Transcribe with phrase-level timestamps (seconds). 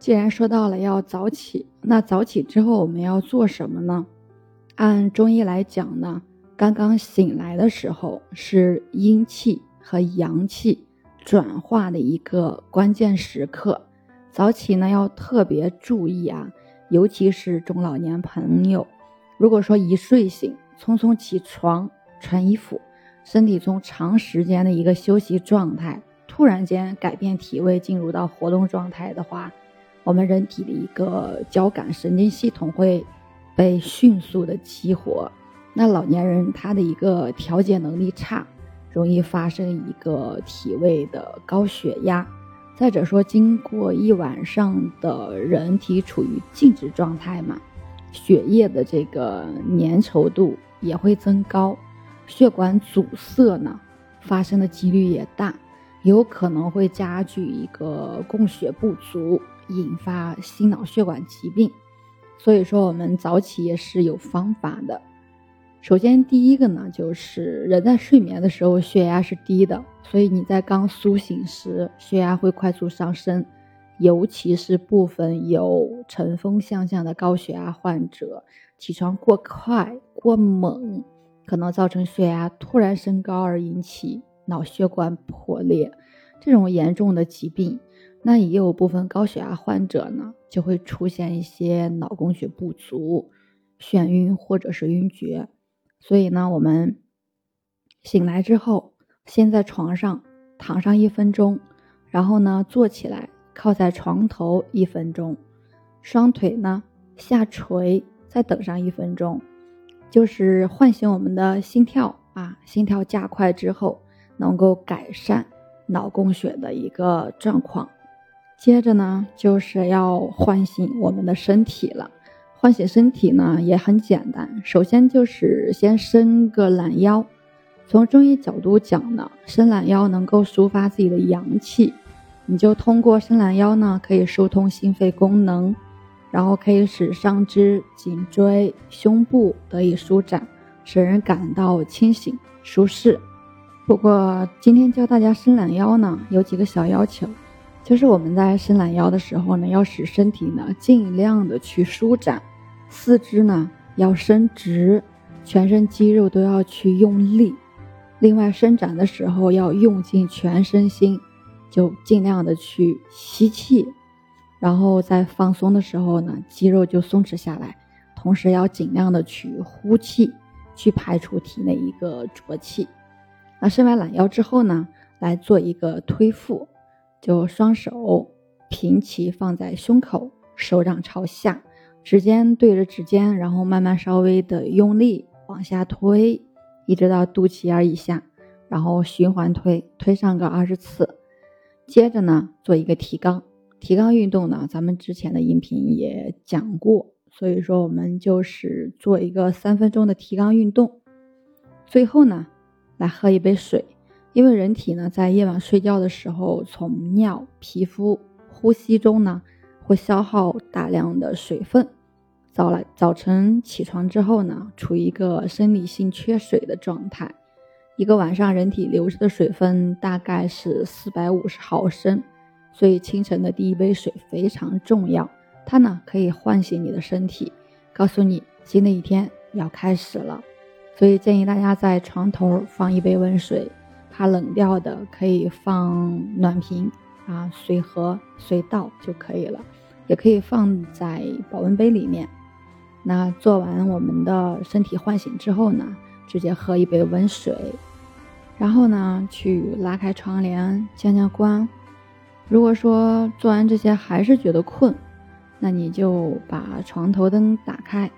[0.00, 4.06] 既然说到了要早起，那早起之后我们要做什么呢？
[4.76, 6.22] 按中医来讲呢，
[6.56, 10.86] 刚刚醒来的时候是阴气和阳气
[11.22, 13.82] 转化的一个关键时刻。
[14.32, 16.50] 早起呢要特别注意啊，
[16.88, 18.86] 尤其是中老年朋友，
[19.36, 21.90] 如果说一睡醒，匆匆起床
[22.22, 22.80] 穿衣服，
[23.22, 29.52] 身体从长时间的一个休息状态突然间改变体位，进入到活动状态的话。
[30.04, 33.04] 我们人体的一个交感神经系统会
[33.54, 35.30] 被迅速的激活，
[35.74, 38.46] 那老年人他的一个调节能力差，
[38.92, 42.26] 容易发生一个体位的高血压。
[42.76, 47.60] 再者说，经过一晚上的人体处于静止状态嘛，
[48.10, 49.44] 血液的这个
[49.78, 51.76] 粘稠度也会增高，
[52.26, 53.78] 血管阻塞呢
[54.22, 55.54] 发生的几率也大，
[56.04, 59.38] 有可能会加剧一个供血不足。
[59.70, 61.70] 引发心脑血管疾病，
[62.38, 65.00] 所以说我们早起也是有方法的。
[65.80, 73.46] 首先，第一个呢，就是人在睡眠的时候血压是低的，所以你在刚苏醒时血压会快速上升，
[73.98, 78.44] 尤其是部分有晨风现象的高血压患者，
[78.76, 81.02] 起床过快过猛，
[81.46, 85.90] 可能造成血压突然升高而引起脑血管破裂，
[86.42, 87.80] 这种严重的疾病。
[88.22, 93.30] 那也有部分高血压患者呢，就会出现一些脑供血不足、
[93.78, 95.48] 眩晕或者是晕厥。
[96.00, 96.98] 所以呢，我们
[98.02, 100.22] 醒来之后，先在床上
[100.58, 101.58] 躺上一分钟，
[102.08, 105.36] 然后呢坐起来，靠在床头一分钟，
[106.02, 106.82] 双腿呢
[107.16, 109.40] 下垂，再等上一分钟，
[110.10, 114.00] 就是唤醒我们的心跳啊，心跳加快之后，
[114.36, 115.46] 能够改善
[115.86, 117.88] 脑供血的一个状况。
[118.60, 122.10] 接着呢，就是要唤醒我们的身体了。
[122.58, 127.24] 唤醒身体呢也很简单，首先就是先伸个懒腰。
[127.86, 131.94] 从中医角度讲呢，伸懒腰能够抒发自己的阳气，
[132.44, 135.74] 你就通过伸懒腰呢，可以疏通心肺功能，
[136.30, 140.46] 然后可以使上肢、颈椎、胸部得以舒展，
[140.84, 143.18] 使人感到清醒舒适。
[143.86, 147.26] 不过今天教大家伸懒腰呢，有几个小要求。
[147.82, 152.40] 就是我们在伸懒腰的时候呢，要使身体呢尽量的去舒展，
[152.88, 155.02] 四肢呢要伸直，
[155.44, 157.54] 全身肌肉都要去用力。
[158.20, 161.18] 另外伸展的时候要用尽全身心，
[161.70, 163.88] 就尽量的去吸气，
[164.60, 167.76] 然后在放松的时候呢，肌肉就松弛下来。
[168.14, 170.30] 同时要尽量的去呼气，
[170.76, 172.86] 去排除体内一个浊气。
[173.58, 174.86] 那伸完懒腰之后呢，
[175.18, 176.68] 来做一个推腹。
[177.20, 178.30] 就双手
[178.70, 181.62] 平齐放在胸口，手掌朝下，
[182.02, 186.42] 指尖对着指尖，然后慢慢稍微的用力往下推，
[186.86, 188.22] 一直到肚脐眼以下，
[188.68, 191.18] 然后循环推，推上个二十次。
[191.86, 193.42] 接着呢，做一个提肛。
[193.80, 201.00] 提肛运动呢，咱们之前的音频也讲过，所以说我们就是做一个三分钟的提肛运动。
[201.86, 202.46] 最后呢，
[202.98, 203.84] 来喝一杯水。
[204.32, 208.18] 因为人体呢，在夜晚睡觉的时候，从尿、皮肤、
[208.48, 209.42] 呼吸中呢，
[209.82, 211.88] 会消耗大量的水分。
[212.52, 217.28] 早来早晨起床之后呢，处于一个生理性缺水的状态。
[217.96, 222.22] 一个晚上人体流失的水分大概是四百五十毫升，
[222.72, 225.28] 所以清晨的第一杯水非常重要。
[225.66, 227.52] 它呢，可以唤醒你的身体，
[227.92, 230.40] 告诉你新的一天要开始了。
[230.96, 233.70] 所以建议大家在床头放一杯温水。
[234.20, 236.92] 怕冷掉的可以放暖瓶
[237.26, 239.58] 啊，随喝随倒就可以了，
[240.08, 242.28] 也可以放在保温杯里面。
[243.02, 247.56] 那做完我们的身体唤醒之后呢，直接喝一杯温水，
[248.58, 251.66] 然后呢去拉开窗帘见见光。
[252.46, 254.94] 如果说做完这些还是觉得困，
[255.58, 258.10] 那你就把床头灯打开，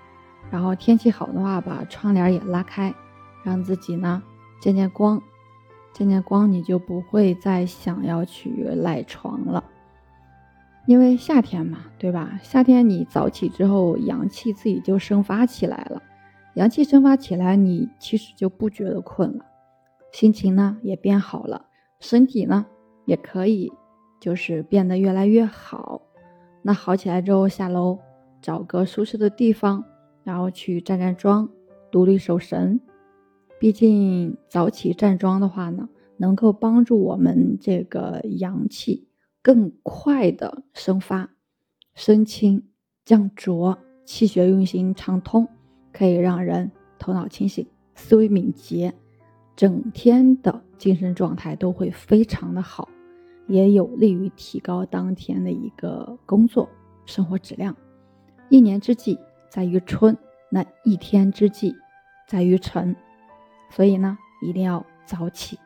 [0.51, 2.93] 然后天气好的话把窗帘也拉开，
[3.41, 4.21] 让自己呢
[4.59, 5.21] 见见光。
[5.93, 9.63] 见见光，你就不会再想要去赖床了，
[10.87, 12.39] 因为夏天嘛，对吧？
[12.41, 16.01] 夏天你早起之后，阳气自己就生发起来了，
[16.55, 19.45] 阳气生发起来，你其实就不觉得困了，
[20.11, 21.67] 心情呢也变好了，
[21.99, 22.65] 身体呢
[23.05, 23.71] 也可以
[24.19, 26.01] 就是变得越来越好。
[26.63, 27.99] 那好起来之后，下楼
[28.41, 29.83] 找个舒适的地方，
[30.23, 31.47] 然后去站站桩，
[31.91, 32.79] 独立守神。
[33.59, 39.07] 毕竟早起站桩的话呢，能够帮助我们这个阳气
[39.41, 41.29] 更快的生发，
[41.95, 42.63] 升清
[43.05, 45.47] 降浊，气血运行畅通，
[45.91, 47.65] 可以让人头脑清醒、
[47.95, 48.93] 思维敏捷，
[49.55, 52.89] 整天的精神状态都会非常的好，
[53.47, 56.67] 也有利于提高当天的一个工作
[57.05, 57.75] 生活质量。
[58.49, 59.17] 一年之计
[59.49, 60.17] 在于春，
[60.49, 61.73] 那一天之计
[62.27, 62.95] 在于晨，
[63.75, 65.59] 所以呢，一定要早起。